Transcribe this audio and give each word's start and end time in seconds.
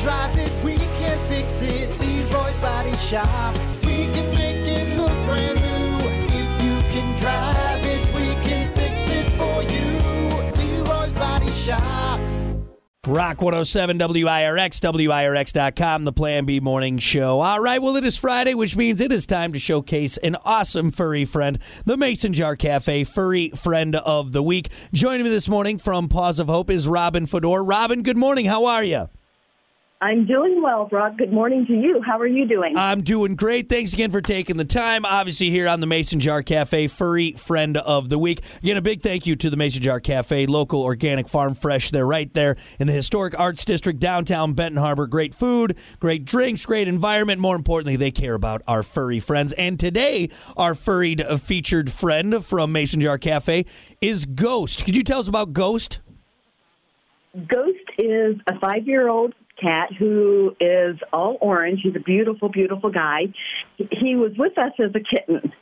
drive 0.00 0.36
it, 0.38 0.64
we 0.64 0.76
can 0.76 1.18
fix 1.28 1.62
it. 1.62 1.88
Leroy's 2.00 2.56
Body 2.56 2.94
Shop. 2.96 3.56
We 3.84 4.06
can 4.06 4.34
make 4.34 4.66
it 4.66 4.96
look 4.96 5.12
brand 5.26 5.60
new. 5.60 6.08
If 6.32 6.62
you 6.62 6.80
can 6.90 7.18
drive 7.18 7.84
it, 7.84 8.06
we 8.14 8.34
can 8.48 8.72
fix 8.74 9.08
it 9.10 9.30
for 9.36 9.62
you. 9.62 10.84
Leroy's 10.84 11.12
Body 11.12 11.50
Shop. 11.50 12.18
Rock 13.06 13.42
107 13.42 13.98
WIRX, 13.98 14.80
WIRX.com, 14.80 16.04
the 16.04 16.12
Plan 16.12 16.44
B 16.44 16.60
Morning 16.60 16.98
Show. 16.98 17.40
All 17.40 17.60
right, 17.60 17.82
well, 17.82 17.96
it 17.96 18.04
is 18.04 18.16
Friday, 18.16 18.54
which 18.54 18.76
means 18.76 19.00
it 19.00 19.10
is 19.10 19.26
time 19.26 19.52
to 19.52 19.58
showcase 19.58 20.16
an 20.18 20.36
awesome 20.44 20.90
furry 20.90 21.24
friend, 21.24 21.58
the 21.84 21.96
Mason 21.96 22.32
Jar 22.32 22.56
Cafe 22.56 23.04
Furry 23.04 23.50
Friend 23.50 23.96
of 23.96 24.32
the 24.32 24.42
Week. 24.42 24.70
Joining 24.94 25.24
me 25.24 25.30
this 25.30 25.48
morning 25.48 25.78
from 25.78 26.08
Paws 26.08 26.38
of 26.38 26.48
Hope 26.48 26.70
is 26.70 26.86
Robin 26.86 27.26
Fedor. 27.26 27.64
Robin, 27.64 28.02
good 28.02 28.18
morning. 28.18 28.46
How 28.46 28.66
are 28.66 28.84
you? 28.84 29.08
I'm 30.02 30.24
doing 30.24 30.62
well, 30.62 30.86
Brock. 30.86 31.18
Good 31.18 31.30
morning 31.30 31.66
to 31.66 31.74
you. 31.74 32.00
How 32.00 32.18
are 32.18 32.26
you 32.26 32.48
doing? 32.48 32.74
I'm 32.74 33.02
doing 33.02 33.34
great. 33.34 33.68
Thanks 33.68 33.92
again 33.92 34.10
for 34.10 34.22
taking 34.22 34.56
the 34.56 34.64
time. 34.64 35.04
Obviously, 35.04 35.50
here 35.50 35.68
on 35.68 35.80
the 35.80 35.86
Mason 35.86 36.20
Jar 36.20 36.42
Cafe, 36.42 36.86
Furry 36.86 37.32
Friend 37.32 37.76
of 37.76 38.08
the 38.08 38.18
Week. 38.18 38.40
Again, 38.62 38.78
a 38.78 38.80
big 38.80 39.02
thank 39.02 39.26
you 39.26 39.36
to 39.36 39.50
the 39.50 39.58
Mason 39.58 39.82
Jar 39.82 40.00
Cafe, 40.00 40.46
local 40.46 40.82
organic 40.82 41.28
farm 41.28 41.54
fresh. 41.54 41.90
They're 41.90 42.06
right 42.06 42.32
there 42.32 42.56
in 42.78 42.86
the 42.86 42.94
historic 42.94 43.38
Arts 43.38 43.62
District, 43.66 44.00
downtown 44.00 44.54
Benton 44.54 44.80
Harbor. 44.80 45.06
Great 45.06 45.34
food, 45.34 45.76
great 45.98 46.24
drinks, 46.24 46.64
great 46.64 46.88
environment. 46.88 47.38
More 47.38 47.56
importantly, 47.56 47.96
they 47.96 48.10
care 48.10 48.32
about 48.32 48.62
our 48.66 48.82
furry 48.82 49.20
friends. 49.20 49.52
And 49.52 49.78
today, 49.78 50.30
our 50.56 50.74
furried 50.74 51.20
uh, 51.20 51.36
featured 51.36 51.90
friend 51.90 52.42
from 52.42 52.72
Mason 52.72 53.02
Jar 53.02 53.18
Cafe 53.18 53.66
is 54.00 54.24
Ghost. 54.24 54.86
Could 54.86 54.96
you 54.96 55.02
tell 55.02 55.20
us 55.20 55.28
about 55.28 55.52
Ghost? 55.52 56.00
Ghost 57.46 57.78
is 57.98 58.36
a 58.46 58.58
five 58.58 58.86
year 58.86 59.10
old 59.10 59.34
cat 59.60 59.92
who 59.98 60.56
is 60.60 60.96
all 61.12 61.36
orange. 61.40 61.80
He's 61.82 61.96
a 61.96 62.00
beautiful, 62.00 62.48
beautiful 62.48 62.90
guy. 62.90 63.32
He 63.76 64.16
was 64.16 64.32
with 64.38 64.56
us 64.58 64.72
as 64.78 64.90
a 64.94 65.00
kitten. 65.00 65.52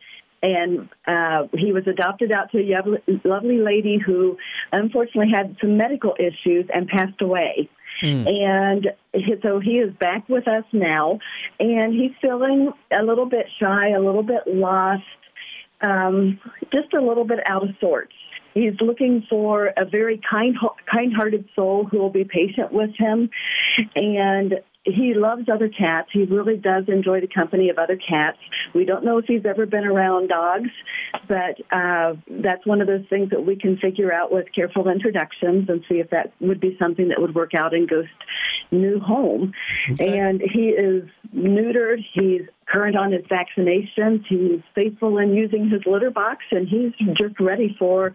And 0.40 0.88
uh, 1.04 1.48
he 1.52 1.72
was 1.72 1.88
adopted 1.88 2.30
out 2.30 2.52
to 2.52 2.58
a 2.58 3.28
lovely 3.28 3.58
lady 3.58 3.98
who 3.98 4.38
unfortunately 4.72 5.32
had 5.34 5.56
some 5.60 5.76
medical 5.76 6.14
issues 6.16 6.66
and 6.72 6.86
passed 6.86 7.20
away. 7.20 7.68
And 8.28 8.86
he, 9.12 9.34
so 9.42 9.58
he 9.58 9.78
is 9.78 9.92
back 9.94 10.28
with 10.28 10.46
us 10.46 10.62
now, 10.72 11.18
and 11.58 11.92
he's 11.92 12.12
feeling 12.22 12.72
a 12.92 13.02
little 13.02 13.26
bit 13.26 13.46
shy, 13.58 13.90
a 13.90 14.00
little 14.00 14.22
bit 14.22 14.42
lost, 14.46 15.02
um, 15.80 16.38
just 16.72 16.94
a 16.94 17.00
little 17.00 17.24
bit 17.24 17.40
out 17.44 17.64
of 17.64 17.70
sorts. 17.80 18.14
He's 18.58 18.80
looking 18.80 19.24
for 19.30 19.66
a 19.76 19.84
very 19.84 20.20
kind, 20.28 20.56
kind-hearted 20.90 21.48
soul 21.54 21.84
who 21.84 21.98
will 21.98 22.10
be 22.10 22.24
patient 22.24 22.72
with 22.72 22.90
him, 22.96 23.30
and 23.94 24.54
he 24.84 25.12
loves 25.14 25.48
other 25.52 25.68
cats. 25.68 26.08
He 26.12 26.24
really 26.24 26.56
does 26.56 26.84
enjoy 26.88 27.20
the 27.20 27.28
company 27.28 27.68
of 27.68 27.78
other 27.78 27.96
cats. 27.96 28.38
We 28.74 28.84
don't 28.84 29.04
know 29.04 29.18
if 29.18 29.26
he's 29.26 29.44
ever 29.44 29.66
been 29.66 29.84
around 29.84 30.28
dogs, 30.28 30.70
but 31.28 31.60
uh, 31.70 32.14
that's 32.28 32.64
one 32.66 32.80
of 32.80 32.86
those 32.86 33.04
things 33.10 33.30
that 33.30 33.44
we 33.44 33.56
can 33.56 33.76
figure 33.76 34.12
out 34.12 34.32
with 34.32 34.46
careful 34.54 34.88
introductions 34.88 35.68
and 35.68 35.84
see 35.88 35.96
if 35.96 36.10
that 36.10 36.32
would 36.40 36.60
be 36.60 36.76
something 36.78 37.08
that 37.08 37.20
would 37.20 37.34
work 37.34 37.54
out 37.54 37.74
in 37.74 37.86
Ghost's 37.86 38.10
new 38.70 38.98
home. 38.98 39.52
And 40.00 40.40
he 40.40 40.68
is 40.70 41.04
neutered. 41.34 42.04
He's 42.14 42.42
current 42.70 42.96
on 42.96 43.12
his 43.12 43.24
vaccinations. 43.24 44.24
He's 44.28 44.60
faithful 44.74 45.18
in 45.18 45.34
using 45.34 45.68
his 45.68 45.80
litter 45.86 46.10
box, 46.10 46.44
and 46.50 46.68
he's 46.68 46.92
just 47.16 47.38
ready 47.40 47.74
for 47.78 48.12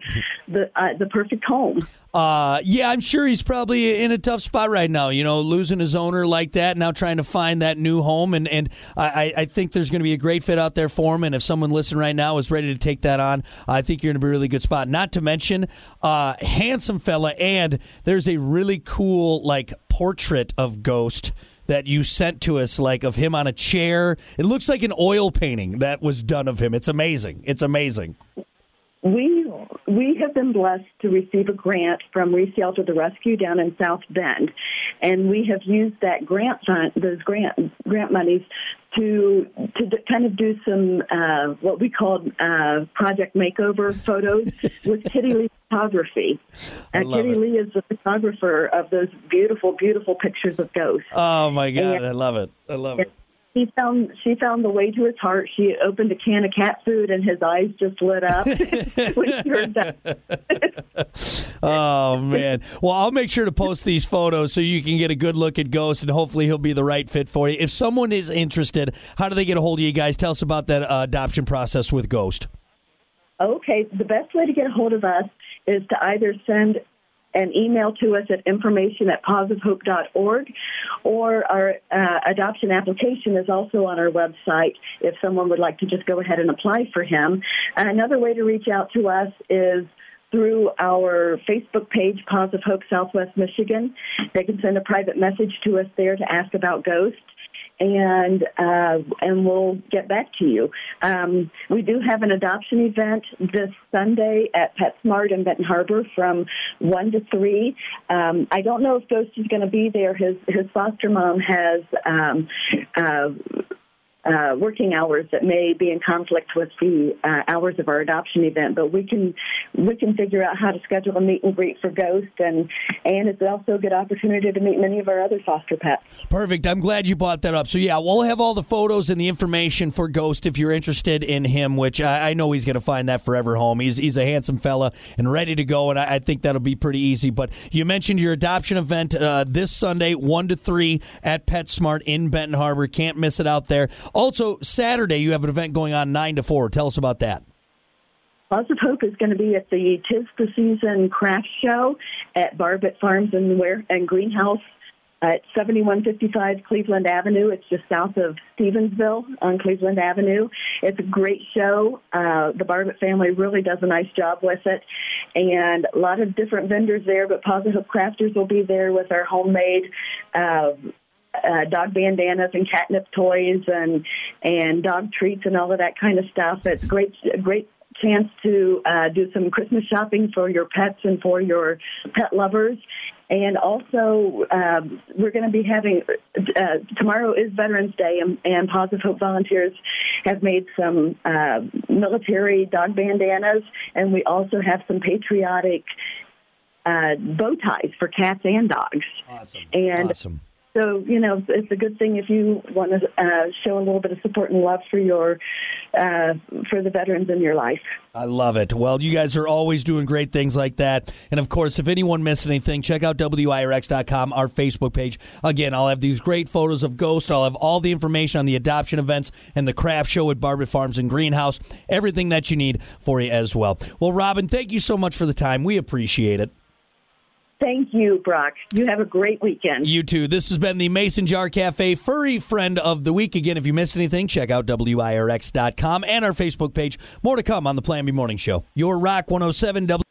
the 0.48 0.70
uh, 0.76 0.96
the 0.98 1.06
perfect 1.06 1.44
home. 1.44 1.86
Uh, 2.12 2.60
yeah, 2.64 2.90
I'm 2.90 3.00
sure 3.00 3.26
he's 3.26 3.42
probably 3.42 4.00
in 4.00 4.12
a 4.12 4.18
tough 4.18 4.40
spot 4.40 4.70
right 4.70 4.90
now. 4.90 5.08
You 5.08 5.24
know, 5.24 5.40
losing 5.40 5.80
his 5.80 5.94
owner 5.94 6.26
like 6.26 6.52
that, 6.52 6.76
now 6.76 6.92
trying 6.92 7.16
to 7.16 7.24
find 7.24 7.62
that 7.62 7.78
new 7.78 8.02
home, 8.02 8.34
and 8.34 8.46
and 8.48 8.68
I, 8.96 9.32
I 9.36 9.44
think 9.46 9.72
there's 9.72 9.90
going 9.90 10.00
to 10.00 10.04
be 10.04 10.12
a 10.12 10.18
great 10.18 10.44
fit 10.44 10.58
out 10.58 10.74
there 10.74 10.88
for 10.88 11.16
him. 11.16 11.24
And 11.24 11.34
if 11.34 11.42
someone 11.42 11.70
listening 11.70 12.00
right 12.00 12.16
now 12.16 12.38
is 12.38 12.50
ready 12.50 12.72
to 12.72 12.78
take 12.78 13.02
that 13.02 13.20
on, 13.20 13.42
I 13.66 13.82
think 13.82 14.02
you're 14.02 14.10
in 14.10 14.16
a 14.16 14.26
really 14.26 14.48
good 14.48 14.62
spot. 14.62 14.88
Not 14.88 15.12
to 15.12 15.20
mention, 15.20 15.66
uh, 16.02 16.34
handsome 16.40 16.98
fella, 16.98 17.32
and 17.38 17.78
there's 18.04 18.28
a 18.28 18.36
really 18.36 18.78
cool 18.78 19.44
like 19.44 19.72
portrait 19.88 20.52
of 20.56 20.82
Ghost 20.82 21.32
that 21.66 21.86
you 21.86 22.02
sent 22.02 22.40
to 22.42 22.58
us, 22.58 22.78
like 22.78 23.04
of 23.04 23.16
him 23.16 23.34
on 23.34 23.46
a 23.46 23.52
chair. 23.52 24.16
It 24.38 24.44
looks 24.44 24.68
like 24.68 24.82
an 24.82 24.92
oil 24.98 25.30
painting 25.30 25.78
that 25.78 26.02
was 26.02 26.22
done 26.22 26.48
of 26.48 26.60
him. 26.60 26.74
It's 26.74 26.88
amazing. 26.88 27.42
It's 27.44 27.62
amazing. 27.62 28.16
We 29.04 29.46
we 29.86 30.18
have 30.22 30.32
been 30.32 30.54
blessed 30.54 30.86
to 31.02 31.08
receive 31.10 31.50
a 31.50 31.52
grant 31.52 32.02
from 32.10 32.32
Reshelter 32.32 32.86
the 32.86 32.94
Rescue 32.94 33.36
down 33.36 33.60
in 33.60 33.76
South 33.80 34.00
Bend, 34.08 34.50
and 35.02 35.28
we 35.28 35.46
have 35.52 35.60
used 35.64 36.00
that 36.00 36.24
grant 36.24 36.60
fund, 36.66 36.92
those 36.96 37.20
grant 37.20 37.52
grant 37.86 38.12
monies 38.12 38.40
to 38.96 39.46
to 39.76 39.90
kind 40.08 40.24
of 40.24 40.36
do 40.36 40.58
some 40.66 41.02
uh, 41.10 41.48
what 41.60 41.80
we 41.80 41.90
called 41.90 42.28
uh, 42.40 42.86
project 42.94 43.36
makeover 43.36 43.94
photos 43.94 44.58
with 44.86 45.04
Kitty 45.04 45.34
Lee 45.34 45.50
photography. 45.68 46.40
Uh, 46.94 47.00
Kitty 47.00 47.32
it. 47.32 47.36
Lee 47.36 47.58
is 47.58 47.72
the 47.74 47.82
photographer 47.82 48.66
of 48.66 48.88
those 48.88 49.08
beautiful, 49.28 49.72
beautiful 49.72 50.14
pictures 50.14 50.58
of 50.58 50.72
ghosts. 50.72 51.08
Oh 51.12 51.50
my 51.50 51.70
god, 51.70 51.96
And- 51.96 52.06
I 52.06 52.12
love 52.12 52.36
it. 52.36 52.50
I 52.70 52.76
love 52.76 53.00
it. 53.00 53.12
He 53.54 53.72
found 53.78 54.10
she 54.24 54.34
found 54.34 54.64
the 54.64 54.68
way 54.68 54.90
to 54.90 55.04
his 55.04 55.16
heart. 55.20 55.48
She 55.56 55.76
opened 55.82 56.10
a 56.10 56.16
can 56.16 56.44
of 56.44 56.50
cat 56.54 56.80
food, 56.84 57.08
and 57.10 57.22
his 57.22 57.40
eyes 57.40 57.70
just 57.78 58.02
lit 58.02 58.24
up 58.24 58.46
when 59.14 59.42
she 59.42 59.48
heard 59.48 59.74
that. 59.74 60.80
Oh 61.66 62.18
man. 62.18 62.60
Well, 62.82 62.92
I'll 62.92 63.10
make 63.10 63.30
sure 63.30 63.46
to 63.46 63.52
post 63.52 63.86
these 63.86 64.04
photos 64.04 64.52
so 64.52 64.60
you 64.60 64.82
can 64.82 64.98
get 64.98 65.10
a 65.10 65.14
good 65.14 65.34
look 65.34 65.58
at 65.58 65.70
Ghost, 65.70 66.02
and 66.02 66.10
hopefully 66.10 66.44
he'll 66.44 66.58
be 66.58 66.74
the 66.74 66.84
right 66.84 67.08
fit 67.08 67.26
for 67.26 67.48
you. 67.48 67.56
If 67.58 67.70
someone 67.70 68.12
is 68.12 68.28
interested, 68.28 68.94
how 69.16 69.30
do 69.30 69.34
they 69.34 69.46
get 69.46 69.56
a 69.56 69.62
hold 69.62 69.78
of 69.78 69.82
you 69.82 69.92
guys? 69.92 70.14
Tell 70.14 70.32
us 70.32 70.42
about 70.42 70.66
that 70.66 70.82
uh, 70.82 71.04
adoption 71.04 71.46
process 71.46 71.90
with 71.90 72.10
Ghost. 72.10 72.48
Okay, 73.40 73.86
the 73.96 74.04
best 74.04 74.34
way 74.34 74.44
to 74.44 74.52
get 74.52 74.66
a 74.66 74.70
hold 74.70 74.92
of 74.92 75.04
us 75.04 75.24
is 75.66 75.82
to 75.88 76.04
either 76.04 76.34
send 76.46 76.80
an 77.34 77.52
email 77.54 77.92
to 77.94 78.16
us 78.16 78.24
at 78.30 78.46
information 78.46 79.10
at 79.10 79.24
pawsofhope.org 79.24 80.52
or 81.02 81.44
our 81.50 81.74
uh, 81.90 82.20
adoption 82.30 82.70
application 82.70 83.36
is 83.36 83.48
also 83.48 83.84
on 83.86 83.98
our 83.98 84.10
website 84.10 84.74
if 85.00 85.14
someone 85.22 85.48
would 85.48 85.58
like 85.58 85.78
to 85.78 85.86
just 85.86 86.06
go 86.06 86.20
ahead 86.20 86.38
and 86.38 86.50
apply 86.50 86.90
for 86.92 87.02
him. 87.02 87.42
Another 87.76 88.18
way 88.18 88.34
to 88.34 88.42
reach 88.42 88.68
out 88.68 88.92
to 88.92 89.08
us 89.08 89.32
is 89.50 89.84
through 90.30 90.70
our 90.80 91.38
Facebook 91.48 91.88
page, 91.90 92.18
Paws 92.28 92.50
of 92.54 92.60
Hope 92.64 92.80
Southwest 92.90 93.36
Michigan. 93.36 93.94
They 94.34 94.42
can 94.42 94.58
send 94.60 94.76
a 94.76 94.80
private 94.80 95.16
message 95.16 95.52
to 95.64 95.78
us 95.78 95.86
there 95.96 96.16
to 96.16 96.32
ask 96.32 96.54
about 96.54 96.84
Ghost 96.84 97.16
and 97.80 98.42
uh, 98.58 98.98
and 99.20 99.44
we'll 99.44 99.78
get 99.90 100.08
back 100.08 100.26
to 100.38 100.44
you. 100.44 100.70
Um, 101.02 101.50
we 101.70 101.82
do 101.82 102.00
have 102.08 102.22
an 102.22 102.30
adoption 102.30 102.80
event 102.80 103.24
this 103.40 103.70
Sunday 103.90 104.48
at 104.54 104.74
PetSmart 104.76 105.32
in 105.32 105.44
Benton 105.44 105.64
Harbor 105.64 106.04
from 106.14 106.46
one 106.78 107.10
to 107.12 107.20
three. 107.30 107.76
Um, 108.08 108.46
I 108.50 108.62
don't 108.62 108.82
know 108.82 108.96
if 108.96 109.08
Ghost 109.08 109.30
is 109.36 109.46
going 109.48 109.62
to 109.62 109.68
be 109.68 109.90
there. 109.92 110.14
His 110.14 110.36
his 110.46 110.66
foster 110.72 111.08
mom 111.08 111.40
has. 111.40 111.82
Um, 112.06 112.48
uh, 112.96 113.30
uh, 114.24 114.54
working 114.58 114.94
hours 114.94 115.26
that 115.32 115.44
may 115.44 115.74
be 115.78 115.90
in 115.90 116.00
conflict 116.04 116.50
with 116.56 116.70
the 116.80 117.16
uh, 117.24 117.42
hours 117.48 117.78
of 117.78 117.88
our 117.88 118.00
adoption 118.00 118.44
event, 118.44 118.74
but 118.74 118.92
we 118.92 119.04
can 119.04 119.34
we 119.76 119.96
can 119.96 120.14
figure 120.16 120.42
out 120.42 120.56
how 120.56 120.70
to 120.70 120.80
schedule 120.84 121.16
a 121.16 121.20
meet 121.20 121.42
and 121.44 121.54
greet 121.54 121.78
for 121.80 121.90
Ghost, 121.90 122.32
and 122.38 122.70
and 123.04 123.28
it's 123.28 123.42
also 123.42 123.74
a 123.74 123.78
good 123.78 123.92
opportunity 123.92 124.50
to 124.50 124.60
meet 124.60 124.78
many 124.78 124.98
of 124.98 125.08
our 125.08 125.22
other 125.22 125.40
foster 125.44 125.76
pets. 125.76 126.02
Perfect. 126.30 126.66
I'm 126.66 126.80
glad 126.80 127.06
you 127.06 127.16
brought 127.16 127.42
that 127.42 127.54
up. 127.54 127.66
So 127.66 127.78
yeah, 127.78 127.98
we'll 127.98 128.22
have 128.22 128.40
all 128.40 128.54
the 128.54 128.62
photos 128.62 129.10
and 129.10 129.20
the 129.20 129.28
information 129.28 129.90
for 129.90 130.08
Ghost 130.08 130.46
if 130.46 130.58
you're 130.58 130.72
interested 130.72 131.22
in 131.22 131.44
him. 131.44 131.76
Which 131.76 132.00
I, 132.00 132.30
I 132.30 132.34
know 132.34 132.52
he's 132.52 132.64
going 132.64 132.74
to 132.74 132.80
find 132.80 133.08
that 133.08 133.24
forever 133.24 133.56
home. 133.56 133.80
He's 133.80 133.96
he's 133.96 134.16
a 134.16 134.24
handsome 134.24 134.56
fella 134.56 134.92
and 135.18 135.30
ready 135.30 135.54
to 135.54 135.64
go, 135.64 135.90
and 135.90 135.98
I, 135.98 136.14
I 136.14 136.18
think 136.18 136.42
that'll 136.42 136.60
be 136.60 136.76
pretty 136.76 137.00
easy. 137.00 137.30
But 137.30 137.50
you 137.72 137.84
mentioned 137.84 138.20
your 138.20 138.32
adoption 138.32 138.76
event 138.76 139.14
uh, 139.14 139.44
this 139.46 139.70
Sunday, 139.70 140.14
one 140.14 140.48
to 140.48 140.56
three 140.56 141.02
at 141.22 141.46
PetSmart 141.46 142.02
in 142.06 142.30
Benton 142.30 142.58
Harbor. 142.58 142.86
Can't 142.86 143.18
miss 143.18 143.40
it 143.40 143.46
out 143.46 143.68
there. 143.68 143.88
Also 144.14 144.58
Saturday, 144.62 145.18
you 145.18 145.32
have 145.32 145.44
an 145.44 145.50
event 145.50 145.72
going 145.72 145.92
on 145.92 146.12
nine 146.12 146.36
to 146.36 146.42
four. 146.42 146.70
Tell 146.70 146.86
us 146.86 146.96
about 146.96 147.18
that. 147.18 147.42
Paws 148.50 148.66
of 148.70 148.78
Hope 148.80 149.02
is 149.02 149.14
going 149.16 149.30
to 149.30 149.36
be 149.36 149.56
at 149.56 149.68
the 149.70 150.00
Tis 150.08 150.26
the 150.38 150.46
Season 150.54 151.08
Craft 151.08 151.48
Show 151.62 151.96
at 152.36 152.56
Barbott 152.56 152.98
Farms 153.00 153.30
and, 153.32 153.58
Ware- 153.58 153.84
and 153.90 154.06
Greenhouse 154.06 154.60
at 155.22 155.40
7155 155.56 156.64
Cleveland 156.68 157.06
Avenue. 157.06 157.48
It's 157.48 157.64
just 157.70 157.82
south 157.88 158.16
of 158.16 158.36
Stevensville 158.56 159.24
on 159.40 159.58
Cleveland 159.58 159.98
Avenue. 159.98 160.48
It's 160.82 160.98
a 160.98 161.02
great 161.02 161.40
show. 161.56 162.00
Uh, 162.12 162.52
the 162.52 162.64
Barbott 162.64 162.98
family 162.98 163.30
really 163.30 163.62
does 163.62 163.78
a 163.82 163.86
nice 163.86 164.10
job 164.16 164.38
with 164.42 164.60
it. 164.66 164.82
And 165.34 165.86
a 165.94 165.98
lot 165.98 166.20
of 166.20 166.36
different 166.36 166.68
vendors 166.68 167.04
there, 167.06 167.26
but 167.26 167.42
Paws 167.42 167.66
of 167.66 167.72
Hope 167.72 167.88
Crafters 167.88 168.36
will 168.36 168.46
be 168.46 168.62
there 168.62 168.92
with 168.92 169.10
our 169.10 169.24
homemade 169.24 169.84
uh, 170.34 170.72
uh, 171.42 171.64
dog 171.70 171.94
bandanas 171.94 172.50
and 172.54 172.68
catnip 172.70 173.10
toys 173.12 173.62
and 173.66 174.04
and 174.42 174.82
dog 174.82 175.12
treats 175.12 175.42
and 175.44 175.56
all 175.56 175.72
of 175.72 175.78
that 175.78 175.98
kind 175.98 176.18
of 176.18 176.24
stuff. 176.30 176.66
It's 176.66 176.86
great, 176.86 177.14
a 177.32 177.38
great 177.38 177.68
chance 178.02 178.28
to 178.42 178.82
uh, 178.84 179.08
do 179.08 179.30
some 179.32 179.50
Christmas 179.50 179.84
shopping 179.84 180.30
for 180.34 180.48
your 180.48 180.66
pets 180.66 180.98
and 181.04 181.20
for 181.20 181.40
your 181.40 181.78
pet 182.14 182.32
lovers. 182.32 182.78
And 183.30 183.56
also, 183.56 184.44
um, 184.50 185.02
we're 185.16 185.30
going 185.30 185.46
to 185.46 185.50
be 185.50 185.62
having 185.62 186.02
uh, 186.36 186.62
tomorrow 186.96 187.32
is 187.32 187.52
Veterans 187.54 187.94
Day, 187.96 188.18
and, 188.20 188.36
and 188.44 188.68
Paws 188.68 188.90
of 188.92 189.00
Hope 189.00 189.18
volunteers 189.18 189.72
have 190.24 190.42
made 190.42 190.66
some 190.78 191.16
uh, 191.24 191.60
military 191.88 192.66
dog 192.66 192.94
bandanas, 192.94 193.62
and 193.94 194.12
we 194.12 194.22
also 194.24 194.60
have 194.60 194.82
some 194.86 195.00
patriotic 195.00 195.84
uh, 196.84 197.14
bow 197.18 197.54
ties 197.56 197.92
for 197.98 198.08
cats 198.08 198.40
and 198.44 198.68
dogs. 198.68 199.06
Awesome. 199.28 199.62
And 199.72 200.10
awesome. 200.10 200.40
So, 200.76 201.04
you 201.06 201.20
know, 201.20 201.40
it's 201.48 201.70
a 201.70 201.76
good 201.76 202.00
thing 202.00 202.16
if 202.16 202.28
you 202.28 202.60
want 202.74 202.90
to 202.90 203.06
uh, 203.16 203.46
show 203.64 203.78
a 203.78 203.78
little 203.78 204.00
bit 204.00 204.10
of 204.10 204.18
support 204.22 204.50
and 204.50 204.60
love 204.60 204.80
for 204.90 204.98
your 204.98 205.38
uh, 205.96 206.34
for 206.68 206.82
the 206.82 206.90
veterans 206.90 207.30
in 207.30 207.40
your 207.40 207.54
life. 207.54 207.78
I 208.12 208.24
love 208.24 208.56
it. 208.56 208.72
Well, 208.72 209.00
you 209.00 209.12
guys 209.12 209.36
are 209.36 209.46
always 209.46 209.84
doing 209.84 210.04
great 210.04 210.32
things 210.32 210.56
like 210.56 210.76
that. 210.78 211.14
And 211.30 211.38
of 211.38 211.48
course, 211.48 211.78
if 211.78 211.86
anyone 211.86 212.24
missed 212.24 212.44
anything, 212.46 212.82
check 212.82 213.04
out 213.04 213.18
WIRX.com, 213.18 214.32
our 214.32 214.48
Facebook 214.48 214.92
page. 214.94 215.16
Again, 215.44 215.74
I'll 215.74 215.88
have 215.88 216.00
these 216.00 216.18
great 216.18 216.48
photos 216.48 216.82
of 216.82 216.96
Ghost. 216.96 217.30
I'll 217.30 217.44
have 217.44 217.54
all 217.54 217.78
the 217.78 217.92
information 217.92 218.40
on 218.40 218.46
the 218.46 218.56
adoption 218.56 218.98
events 218.98 219.30
and 219.54 219.68
the 219.68 219.72
craft 219.72 220.10
show 220.10 220.28
at 220.32 220.38
Barbott 220.38 220.68
Farms 220.68 220.98
and 220.98 221.08
Greenhouse. 221.08 221.60
Everything 221.88 222.30
that 222.30 222.50
you 222.50 222.56
need 222.56 222.82
for 222.82 223.20
you 223.20 223.30
as 223.30 223.54
well. 223.54 223.78
Well, 224.00 224.12
Robin, 224.12 224.48
thank 224.48 224.72
you 224.72 224.80
so 224.80 224.96
much 224.96 225.16
for 225.16 225.24
the 225.24 225.34
time. 225.34 225.62
We 225.62 225.76
appreciate 225.76 226.40
it. 226.40 226.50
Thank 227.64 227.94
you, 227.94 228.20
Brock. 228.22 228.52
You 228.74 228.84
have 228.84 229.00
a 229.00 229.06
great 229.06 229.40
weekend. 229.40 229.86
You 229.86 230.02
too. 230.02 230.28
This 230.28 230.50
has 230.50 230.58
been 230.58 230.76
the 230.76 230.90
Mason 230.90 231.24
Jar 231.24 231.48
Cafe 231.48 231.94
Furry 231.94 232.38
Friend 232.38 232.78
of 232.78 233.04
the 233.04 233.12
Week. 233.14 233.34
Again, 233.34 233.56
if 233.56 233.66
you 233.66 233.72
missed 233.72 233.96
anything, 233.96 234.28
check 234.28 234.50
out 234.50 234.66
WIRX.com 234.66 236.04
and 236.06 236.26
our 236.26 236.32
Facebook 236.32 236.74
page. 236.74 236.98
More 237.22 237.36
to 237.36 237.42
come 237.42 237.66
on 237.66 237.74
the 237.74 237.80
Plan 237.80 238.04
B 238.04 238.12
Morning 238.12 238.36
Show. 238.36 238.64
Your 238.74 238.98
Rock 238.98 239.30
107 239.30 239.86
W. 239.86 240.03